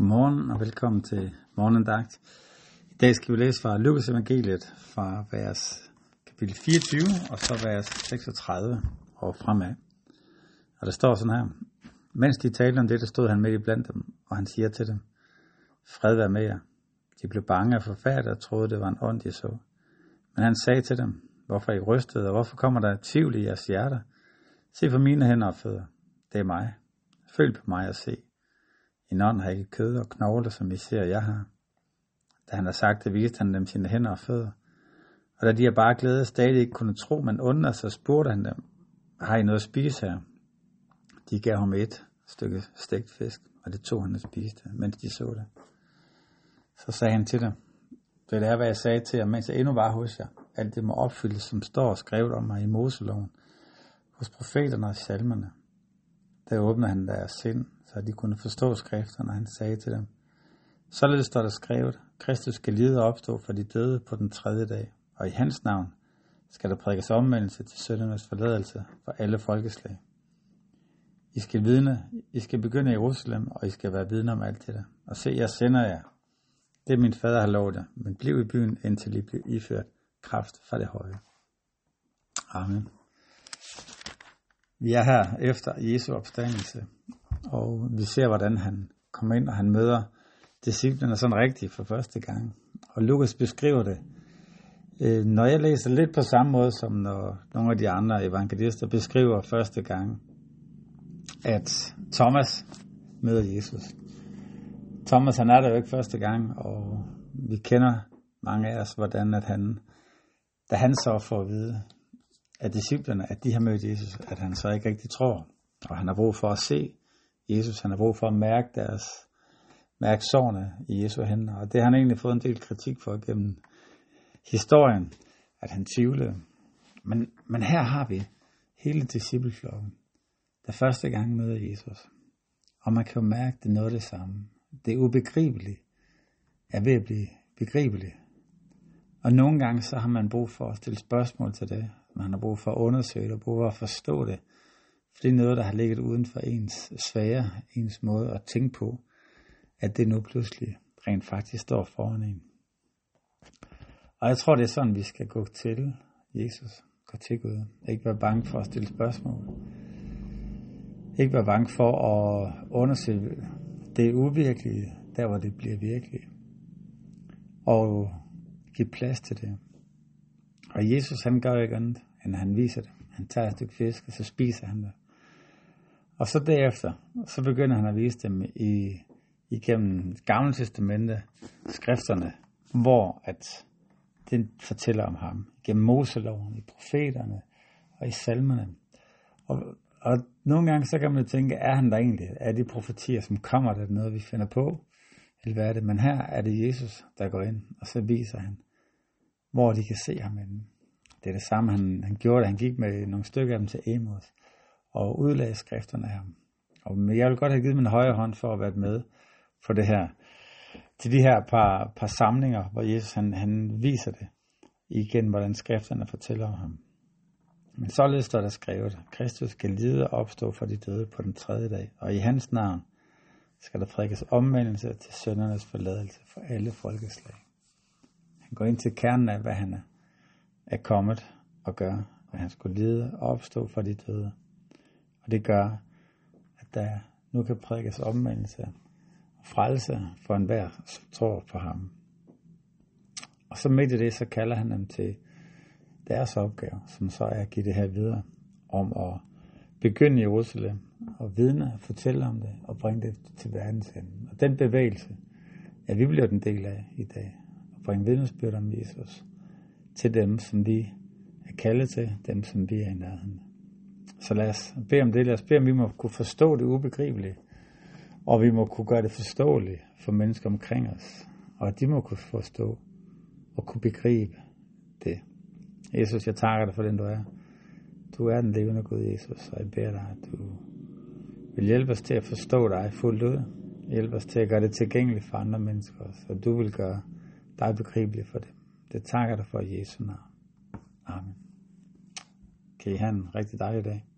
Godmorgen 0.00 0.50
og 0.50 0.60
velkommen 0.60 1.02
til 1.02 1.34
morgendagt. 1.56 2.20
I 2.90 2.94
dag 3.00 3.14
skal 3.14 3.34
vi 3.34 3.40
læse 3.40 3.62
fra 3.62 3.78
Lukas 3.78 4.08
evangeliet 4.08 4.74
fra 4.76 5.24
vers 5.30 5.90
kapitel 6.26 6.54
24 6.54 7.00
og 7.30 7.38
så 7.38 7.54
vers 7.68 7.86
36 7.86 8.82
og 9.16 9.36
fremad. 9.36 9.74
Og 10.78 10.86
der 10.86 10.90
står 10.90 11.14
sådan 11.14 11.34
her. 11.36 11.46
Mens 12.12 12.36
de 12.36 12.50
talte 12.50 12.78
om 12.78 12.88
det, 12.88 13.00
der 13.00 13.06
stod 13.06 13.28
han 13.28 13.40
midt 13.40 13.54
i 13.54 13.58
blandt 13.58 13.88
dem, 13.88 14.12
og 14.30 14.36
han 14.36 14.46
siger 14.46 14.68
til 14.68 14.86
dem, 14.86 15.00
Fred 15.86 16.14
være 16.16 16.28
med 16.28 16.42
jer. 16.42 16.58
De 17.22 17.28
blev 17.28 17.42
bange 17.42 17.76
og 17.76 17.82
forfærdet 17.82 18.26
og 18.26 18.40
troede, 18.40 18.68
det 18.68 18.80
var 18.80 18.88
en 18.88 18.98
ånd, 19.02 19.20
de 19.20 19.32
så. 19.32 19.56
Men 20.36 20.44
han 20.44 20.54
sagde 20.56 20.80
til 20.80 20.98
dem, 20.98 21.28
hvorfor 21.46 21.72
I 21.72 21.80
rystede, 21.80 22.26
og 22.26 22.32
hvorfor 22.32 22.56
kommer 22.56 22.80
der 22.80 22.96
tvivl 23.02 23.34
i 23.34 23.44
jeres 23.44 23.66
hjerter? 23.66 24.00
Se 24.72 24.90
på 24.90 24.98
mine 24.98 25.26
hænder 25.26 25.46
og 25.46 25.54
fødder. 25.54 25.84
Det 26.32 26.38
er 26.38 26.44
mig. 26.44 26.74
Følg 27.36 27.54
på 27.54 27.62
mig 27.66 27.88
og 27.88 27.94
se. 27.94 28.16
En 29.12 29.20
ånd 29.20 29.40
har 29.40 29.50
ikke 29.50 29.70
kød 29.70 29.96
og 29.96 30.08
knogler, 30.08 30.50
som 30.50 30.70
I 30.70 30.76
ser, 30.76 31.02
jeg 31.02 31.22
har. 31.22 31.44
Da 32.50 32.56
han 32.56 32.64
har 32.64 32.72
sagt 32.72 33.04
det, 33.04 33.12
viste 33.12 33.38
han 33.38 33.54
dem 33.54 33.66
sine 33.66 33.88
hænder 33.88 34.10
og 34.10 34.18
fødder. 34.18 34.50
Og 35.40 35.46
da 35.46 35.52
de 35.52 35.66
af 35.66 35.74
bare 35.74 35.94
glæde 35.98 36.24
stadig 36.24 36.60
ikke 36.60 36.72
kunne 36.72 36.94
tro, 36.94 37.20
men 37.20 37.40
undrede 37.40 37.74
sig, 37.74 37.92
spurgte 37.92 38.30
han 38.30 38.44
dem, 38.44 38.64
har 39.20 39.36
I 39.36 39.42
noget 39.42 39.58
at 39.58 39.62
spise 39.62 40.06
her? 40.06 40.20
De 41.30 41.40
gav 41.40 41.56
ham 41.56 41.72
et 41.72 42.06
stykke 42.26 42.62
stegt 42.74 43.10
fisk, 43.10 43.40
og 43.64 43.72
det 43.72 43.80
tog 43.80 44.02
han 44.02 44.14
og 44.14 44.20
spiste, 44.20 44.62
mens 44.72 44.96
de 44.96 45.10
så 45.10 45.24
det. 45.24 45.44
Så 46.78 46.92
sagde 46.92 47.12
han 47.12 47.26
til 47.26 47.40
dem, 47.40 47.52
det 48.30 48.42
er, 48.42 48.56
hvad 48.56 48.66
jeg 48.66 48.76
sagde 48.76 49.00
til 49.00 49.16
jer, 49.16 49.24
mens 49.24 49.48
jeg 49.48 49.58
endnu 49.58 49.74
var 49.74 49.92
hos 49.92 50.18
jer. 50.18 50.26
Alt 50.56 50.74
det 50.74 50.84
må 50.84 50.92
opfyldes, 50.92 51.42
som 51.42 51.62
står 51.62 51.94
skrevet 51.94 52.32
om 52.32 52.44
mig 52.44 52.62
i 52.62 52.66
Moseloven, 52.66 53.30
hos 54.10 54.30
profeterne 54.30 54.86
og 54.86 54.96
salmerne. 54.96 55.50
Der 56.50 56.58
åbnede 56.58 56.88
han 56.88 57.06
deres 57.06 57.32
sind, 57.32 57.66
så 57.92 58.00
de 58.00 58.12
kunne 58.12 58.36
forstå 58.36 58.74
skrifterne, 58.74 59.32
han 59.32 59.46
sagde 59.46 59.76
til 59.76 59.92
dem, 59.92 60.06
Således 60.90 61.26
står 61.26 61.42
der 61.42 61.48
skrevet, 61.48 62.00
Kristus 62.18 62.54
skal 62.54 62.74
lide 62.74 62.98
og 63.02 63.08
opstå 63.08 63.38
for 63.38 63.52
de 63.52 63.64
døde 63.64 64.00
på 64.00 64.16
den 64.16 64.30
tredje 64.30 64.66
dag, 64.66 64.94
og 65.16 65.28
i 65.28 65.30
hans 65.30 65.64
navn 65.64 65.86
skal 66.50 66.70
der 66.70 66.76
prædikes 66.76 67.10
omvendelse 67.10 67.64
til 67.64 67.78
søndernes 67.78 68.26
forladelse 68.28 68.84
for 69.04 69.12
alle 69.12 69.38
folkeslag. 69.38 69.98
I 71.34 71.40
skal 71.40 71.64
vidne, 71.64 72.04
I 72.32 72.40
skal 72.40 72.60
begynde 72.60 72.90
i 72.90 72.94
Jerusalem, 72.94 73.48
og 73.50 73.66
I 73.66 73.70
skal 73.70 73.92
være 73.92 74.08
vidne 74.08 74.32
om 74.32 74.42
alt 74.42 74.66
det. 74.66 74.84
Og 75.06 75.16
se, 75.16 75.30
jeg 75.30 75.50
sender 75.50 75.86
jer. 75.86 76.02
Det 76.86 76.98
min 76.98 77.12
fader 77.12 77.40
har 77.40 77.46
lovet 77.46 77.74
jer, 77.74 77.84
men 77.94 78.14
bliv 78.14 78.40
i 78.40 78.44
byen, 78.44 78.78
indtil 78.84 79.16
I 79.16 79.22
bliver 79.22 79.42
iført 79.46 79.86
kraft 80.22 80.60
fra 80.68 80.78
det 80.78 80.86
høje. 80.86 81.18
Amen. 82.52 82.88
Vi 84.78 84.92
er 84.92 85.02
her 85.02 85.36
efter 85.50 85.72
Jesu 85.78 86.14
opstandelse, 86.14 86.86
og 87.44 87.88
vi 87.90 88.04
ser, 88.04 88.28
hvordan 88.28 88.56
han 88.58 88.90
kommer 89.12 89.34
ind, 89.34 89.48
og 89.48 89.54
han 89.54 89.70
møder 89.70 90.02
disciplene 90.64 91.16
sådan 91.16 91.36
rigtigt 91.36 91.72
for 91.72 91.84
første 91.84 92.20
gang. 92.20 92.56
Og 92.94 93.02
Lukas 93.02 93.34
beskriver 93.34 93.82
det. 93.82 93.98
Øh, 95.02 95.24
når 95.24 95.44
jeg 95.44 95.60
læser 95.60 95.90
lidt 95.90 96.14
på 96.14 96.22
samme 96.22 96.52
måde, 96.52 96.72
som 96.72 96.92
når 96.92 97.38
nogle 97.54 97.70
af 97.72 97.78
de 97.78 97.90
andre 97.90 98.24
evangelister 98.24 98.86
beskriver 98.86 99.42
første 99.42 99.82
gang, 99.82 100.22
at 101.44 101.94
Thomas 102.12 102.66
møder 103.22 103.54
Jesus. 103.54 103.82
Thomas 105.06 105.36
han 105.36 105.50
er 105.50 105.60
der 105.60 105.68
jo 105.68 105.76
ikke 105.76 105.88
første 105.88 106.18
gang, 106.18 106.58
og 106.58 107.04
vi 107.34 107.56
kender 107.56 107.94
mange 108.42 108.68
af 108.68 108.80
os, 108.80 108.92
hvordan 108.92 109.34
at 109.34 109.44
han, 109.44 109.78
da 110.70 110.76
han 110.76 110.94
så 110.94 111.24
får 111.28 111.40
at 111.40 111.48
vide 111.48 111.82
af 112.60 112.70
disciplerne, 112.70 113.30
at 113.32 113.44
de 113.44 113.52
har 113.52 113.60
mødt 113.60 113.84
Jesus, 113.84 114.18
at 114.28 114.38
han 114.38 114.54
så 114.54 114.68
ikke 114.68 114.88
rigtig 114.88 115.10
tror, 115.10 115.46
og 115.90 115.96
han 115.96 116.06
har 116.08 116.14
brug 116.14 116.34
for 116.34 116.48
at 116.48 116.58
se 116.58 116.94
Jesus, 117.48 117.80
han 117.80 117.90
har 117.90 117.98
brug 117.98 118.16
for 118.16 118.26
at 118.26 118.34
mærke 118.34 118.68
deres, 118.74 119.02
mærke 120.00 120.22
sårene 120.24 120.72
i 120.88 121.02
Jesu 121.02 121.22
hænder, 121.22 121.56
og 121.56 121.72
det 121.72 121.80
har 121.80 121.84
han 121.84 121.94
egentlig 121.94 122.18
fået 122.18 122.32
en 122.32 122.40
del 122.40 122.60
kritik 122.60 122.96
for 123.04 123.26
gennem 123.26 123.56
historien, 124.50 125.12
at 125.62 125.70
han 125.70 125.84
tvivlede. 125.96 126.34
Men, 127.04 127.30
men 127.46 127.62
her 127.62 127.82
har 127.82 128.06
vi 128.08 128.22
hele 128.78 129.00
discipleflokken, 129.00 129.94
der 130.66 130.72
første 130.72 131.10
gang 131.10 131.36
møder 131.36 131.70
Jesus. 131.70 132.08
Og 132.82 132.92
man 132.92 133.04
kan 133.04 133.22
jo 133.22 133.28
mærke, 133.28 133.56
at 133.56 133.62
det 133.62 133.68
er 133.68 133.74
noget 133.74 133.86
af 133.86 133.92
det 133.92 134.02
samme. 134.02 134.34
Det 134.84 134.94
er 134.94 134.98
ubegribeligt, 134.98 135.80
er 136.70 136.80
ved 136.84 136.92
at 136.92 137.04
blive 137.04 137.26
begribeligt. 137.56 138.14
Og 139.22 139.32
nogle 139.32 139.58
gange 139.58 139.82
så 139.82 139.96
har 139.96 140.08
man 140.08 140.28
brug 140.28 140.50
for 140.50 140.70
at 140.70 140.76
stille 140.76 140.98
spørgsmål 140.98 141.52
til 141.52 141.68
det. 141.68 141.90
Man 142.16 142.30
har 142.32 142.38
brug 142.38 142.58
for 142.58 142.70
at 142.70 142.78
undersøge 142.78 143.24
det, 143.24 143.34
og 143.34 143.40
brug 143.40 143.58
for 143.58 143.66
at 143.66 143.74
forstå 143.74 144.24
det. 144.24 144.40
For 145.14 145.22
det 145.22 145.28
er 145.30 145.36
noget, 145.36 145.56
der 145.56 145.62
har 145.62 145.72
ligget 145.72 145.98
uden 145.98 146.26
for 146.26 146.40
ens 146.40 146.92
sfære, 147.08 147.50
ens 147.76 148.02
måde 148.02 148.30
at 148.34 148.42
tænke 148.42 148.78
på, 148.78 149.00
at 149.80 149.96
det 149.96 150.08
nu 150.08 150.20
pludselig 150.20 150.76
rent 151.06 151.24
faktisk 151.24 151.62
står 151.62 151.84
foran 151.84 152.22
en. 152.22 152.42
Og 154.20 154.28
jeg 154.28 154.38
tror, 154.38 154.54
det 154.54 154.62
er 154.62 154.68
sådan, 154.68 154.94
vi 154.94 155.02
skal 155.02 155.26
gå 155.26 155.46
til 155.46 155.92
Jesus. 156.34 156.70
Gå 157.06 157.18
til 157.18 157.38
Gud. 157.38 157.64
Ikke 157.88 158.04
være 158.04 158.18
bange 158.18 158.44
for 158.44 158.58
at 158.58 158.66
stille 158.66 158.88
spørgsmål. 158.88 159.44
Ikke 161.18 161.32
være 161.32 161.44
bange 161.44 161.68
for 161.68 161.92
at 162.12 162.54
undersøge 162.70 163.48
det 163.96 164.14
uvirkelige, 164.14 164.86
der 165.16 165.26
hvor 165.26 165.38
det 165.38 165.54
bliver 165.56 165.76
virkeligt. 165.78 166.24
Og 167.66 168.10
give 168.74 168.88
plads 168.88 169.20
til 169.20 169.40
det. 169.40 169.58
Og 170.74 170.90
Jesus 170.90 171.22
han 171.24 171.40
gør 171.40 171.62
ikke 171.62 171.76
andet, 171.76 171.98
end 172.24 172.34
han 172.34 172.56
viser 172.56 172.80
det. 172.80 172.90
Han 173.10 173.26
tager 173.26 173.46
et 173.46 173.52
stykke 173.52 173.74
fisk, 173.74 174.04
og 174.06 174.12
så 174.12 174.24
spiser 174.24 174.66
han 174.66 174.82
det. 174.82 174.92
Og 176.20 176.28
så 176.28 176.38
derefter, 176.38 176.92
så 177.26 177.42
begynder 177.42 177.76
han 177.76 177.86
at 177.86 177.96
vise 177.96 178.18
dem 178.18 178.42
i, 178.42 179.00
igennem 179.50 180.16
Gamle 180.26 180.52
Testamente, 180.52 181.22
skrifterne, 181.66 182.32
hvor 182.74 183.22
at 183.24 183.64
den 184.30 184.50
fortæller 184.62 185.04
om 185.04 185.14
ham. 185.14 185.46
Gennem 185.64 185.84
Moseloven, 185.84 186.56
i 186.56 186.60
profeterne 186.60 187.40
og 187.98 188.08
i 188.08 188.10
salmerne. 188.10 188.68
Og, 189.46 189.62
og 190.00 190.18
nogle 190.44 190.70
gange 190.70 190.86
så 190.86 190.98
kan 190.98 191.12
man 191.12 191.24
tænke, 191.24 191.54
er 191.54 191.74
han 191.74 191.90
der 191.90 191.96
egentlig? 191.96 192.28
Er 192.40 192.52
de 192.52 192.64
profetier, 192.64 193.20
som 193.20 193.36
kommer, 193.36 193.74
der 193.74 193.86
noget, 193.88 194.14
vi 194.14 194.20
finder 194.20 194.46
på? 194.46 194.84
Eller 195.44 195.54
hvad 195.54 195.68
er 195.68 195.72
det? 195.72 195.82
Men 195.82 195.98
her 195.98 196.22
er 196.22 196.42
det 196.42 196.66
Jesus, 196.66 197.04
der 197.18 197.28
går 197.28 197.42
ind, 197.42 197.62
og 197.80 197.86
så 197.86 198.00
viser 198.00 198.38
han, 198.38 198.58
hvor 199.52 199.72
de 199.72 199.84
kan 199.84 199.96
se 200.06 200.18
ham 200.20 200.38
inden. 200.38 200.66
Det 201.24 201.30
er 201.30 201.34
det 201.34 201.46
samme, 201.48 201.72
han, 201.72 202.04
han 202.04 202.16
gjorde. 202.16 202.46
Han 202.46 202.56
gik 202.56 202.78
med 202.78 203.06
nogle 203.06 203.24
stykker 203.24 203.54
af 203.54 203.58
dem 203.58 203.68
til 203.68 203.80
Amos 203.86 204.32
og 204.92 205.18
udlagde 205.18 205.54
skrifterne 205.54 206.06
af 206.06 206.12
ham. 206.12 206.34
Og 206.84 207.16
jeg 207.16 207.28
vil 207.28 207.36
godt 207.36 207.52
have 207.52 207.62
givet 207.62 207.76
min 207.76 207.86
højre 207.86 208.14
hånd 208.14 208.34
for 208.34 208.52
at 208.52 208.60
være 208.60 208.70
med 208.70 209.02
for 209.66 209.72
det 209.72 209.86
her. 209.86 210.08
Til 210.98 211.12
de 211.12 211.22
her 211.22 211.40
par, 211.48 211.92
par 211.96 212.06
samlinger, 212.06 212.68
hvor 212.72 212.82
Jesus 212.82 213.12
han, 213.12 213.34
han 213.34 213.82
viser 213.82 214.10
det 214.10 214.26
igen, 214.88 215.28
hvordan 215.28 215.54
skrifterne 215.54 216.06
fortæller 216.06 216.46
om 216.46 216.54
ham. 216.54 216.78
Men 217.74 217.90
således 217.90 218.24
står 218.24 218.40
der 218.40 218.48
skrevet, 218.48 218.98
Kristus 219.12 219.50
skal 219.50 219.70
lide 219.70 220.06
og 220.06 220.18
opstå 220.18 220.52
for 220.52 220.66
de 220.66 220.76
døde 220.76 221.06
på 221.06 221.22
den 221.22 221.32
tredje 221.32 221.68
dag, 221.68 221.90
og 221.98 222.14
i 222.14 222.18
hans 222.18 222.52
navn 222.52 222.80
skal 223.60 223.80
der 223.80 223.86
prædikes 223.86 224.24
omvendelse 224.30 224.92
til 224.92 225.12
søndernes 225.12 225.64
forladelse 225.64 226.20
for 226.26 226.40
alle 226.40 226.70
folkeslag. 226.70 227.34
Han 228.40 228.50
går 228.54 228.64
ind 228.64 228.78
til 228.78 228.94
kernen 228.94 229.28
af, 229.28 229.40
hvad 229.40 229.52
han 229.52 229.74
er, 229.74 229.80
er 230.66 230.76
kommet 230.76 231.34
og 231.64 231.76
gør, 231.76 231.94
hvad 232.30 232.40
han 232.40 232.50
skulle 232.50 232.74
lide 232.74 233.10
og 233.18 233.28
opstå 233.28 233.66
for 233.66 233.82
de 233.82 233.94
døde. 233.94 234.32
Og 235.22 235.30
det 235.30 235.44
gør, 235.44 235.76
at 236.58 236.66
der 236.74 236.98
nu 237.32 237.42
kan 237.42 237.56
prædikes 237.56 238.00
omvendelse 238.00 238.62
og 239.38 239.46
frelse 239.46 240.00
for 240.26 240.34
enhver, 240.34 240.68
som 240.86 241.04
tror 241.12 241.44
på 241.52 241.58
ham. 241.58 241.90
Og 243.50 243.58
så 243.58 243.68
midt 243.68 243.92
i 243.92 243.98
det, 243.98 244.14
så 244.14 244.24
kalder 244.24 244.56
han 244.56 244.70
dem 244.70 244.86
til 244.86 245.16
deres 246.08 246.36
opgave, 246.36 246.80
som 246.86 247.10
så 247.10 247.24
er 247.24 247.40
at 247.40 247.50
give 247.50 247.64
det 247.64 247.74
her 247.74 247.86
videre, 247.86 248.22
om 248.68 248.92
at 248.96 249.20
begynde 249.80 250.18
i 250.18 250.20
Jerusalem 250.20 250.78
og 251.18 251.36
vidne 251.36 251.72
og 251.74 251.80
fortælle 251.80 252.26
om 252.26 252.40
det 252.40 252.50
og 252.64 252.78
bringe 252.78 253.02
det 253.02 253.14
til 253.36 253.52
verdens 253.52 253.90
ende. 253.90 254.10
Og 254.30 254.40
den 254.40 254.56
bevægelse 254.56 255.16
er 255.88 255.94
vi 255.94 256.06
bliver 256.06 256.26
den 256.26 256.40
del 256.40 256.66
af 256.66 256.84
i 256.96 257.04
dag. 257.04 257.36
At 257.76 257.82
bringe 257.84 258.04
vidnesbyrd 258.04 258.54
om 258.54 258.72
Jesus 258.72 259.24
til 259.94 260.14
dem, 260.14 260.38
som 260.38 260.66
vi 260.66 260.92
er 261.46 261.52
kaldet 261.58 261.90
til, 261.90 262.16
dem, 262.26 262.42
som 262.42 262.70
vi 262.70 262.82
er 262.82 262.90
i 262.90 262.94
nærheden. 262.94 263.40
Så 264.18 264.34
lad 264.34 264.48
os 264.48 264.74
bede 264.88 265.02
om 265.02 265.12
det. 265.12 265.26
Lad 265.26 265.34
os 265.34 265.42
bede 265.42 265.58
om, 265.58 265.66
vi 265.66 265.72
må 265.72 265.88
kunne 265.88 266.10
forstå 266.10 266.56
det 266.56 266.64
ubegribelige, 266.64 267.36
og 268.26 268.42
vi 268.42 268.50
må 268.50 268.64
kunne 268.64 268.86
gøre 268.86 269.02
det 269.02 269.12
forståeligt 269.12 269.80
for 270.04 270.12
mennesker 270.12 270.50
omkring 270.50 270.88
os, 270.88 271.28
og 271.58 271.68
at 271.68 271.80
de 271.80 271.86
må 271.86 272.00
kunne 272.00 272.16
forstå 272.16 272.78
og 273.56 273.66
kunne 273.66 273.80
begribe 273.80 274.36
det. 275.04 275.18
Jesus, 275.94 276.26
jeg 276.26 276.36
takker 276.36 276.64
dig 276.64 276.74
for 276.74 276.82
den, 276.82 276.96
du 276.96 277.04
er. 277.04 277.24
Du 278.18 278.26
er 278.26 278.40
den 278.40 278.52
levende 278.52 278.82
Gud, 278.82 279.00
Jesus, 279.00 279.48
og 279.48 279.60
jeg 279.60 279.70
beder 279.70 279.90
dig, 279.90 280.06
at 280.10 280.30
du 280.30 280.36
vil 281.54 281.64
hjælpe 281.64 281.92
os 281.92 282.02
til 282.02 282.14
at 282.14 282.24
forstå 282.24 282.68
dig 282.68 282.92
fuldt 282.92 283.22
ud. 283.22 283.40
Hjælpe 283.88 284.16
os 284.16 284.26
til 284.26 284.40
at 284.40 284.48
gøre 284.48 284.60
det 284.60 284.72
tilgængeligt 284.72 285.24
for 285.24 285.36
andre 285.36 285.58
mennesker 285.58 286.04
også, 286.04 286.20
og 286.28 286.44
du 286.44 286.56
vil 286.56 286.72
gøre 286.72 287.02
dig 287.58 287.74
begribelig 287.76 288.26
for 288.26 288.38
det. 288.38 288.48
Det 288.92 289.02
takker 289.02 289.36
dig 289.36 289.46
for 289.46 289.60
Jesu 289.60 290.04
navn. 290.04 290.18
Amen. 291.06 291.49
Kan 292.80 292.92
I 292.92 292.96
have 292.96 293.08
en 293.08 293.34
rigtig 293.34 293.58
dejlig 293.58 293.84
dag. 293.84 294.09